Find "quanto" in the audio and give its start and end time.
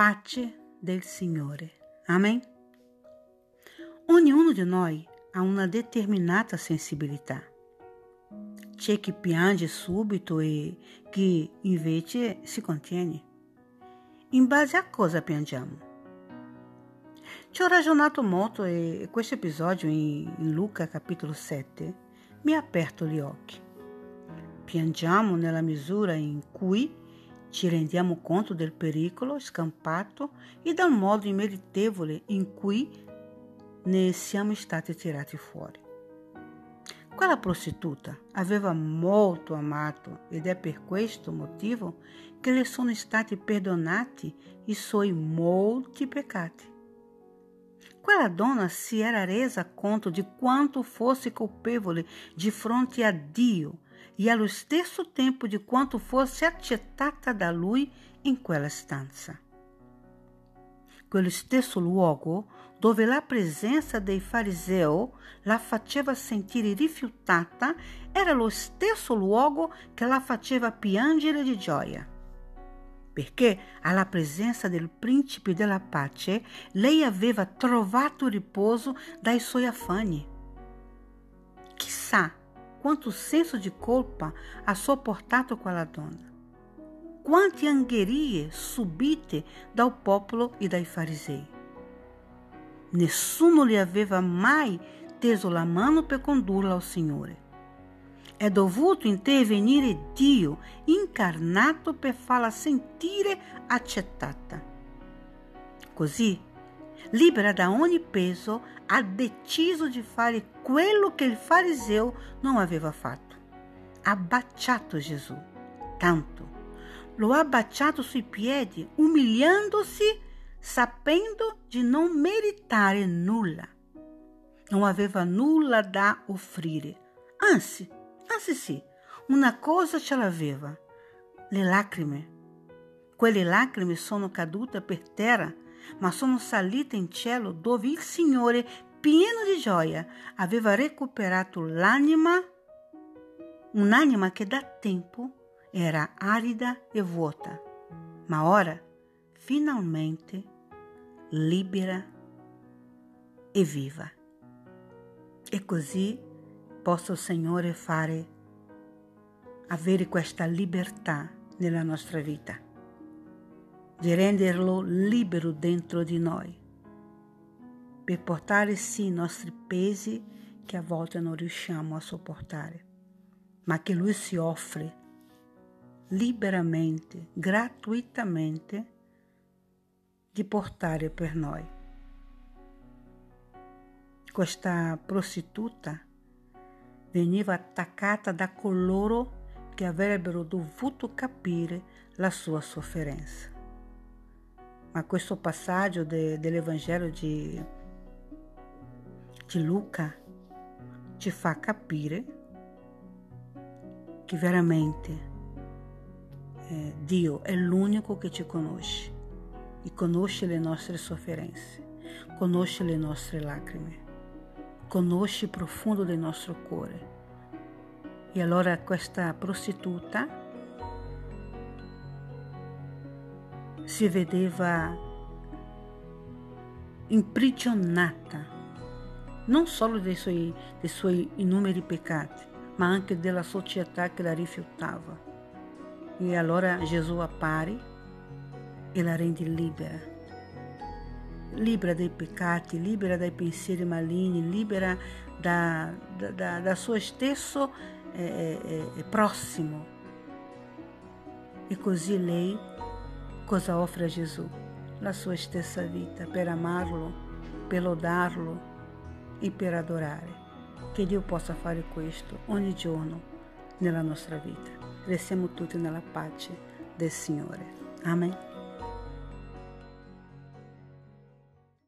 50.38-50.82, 55.64-55.96, 82.80-83.10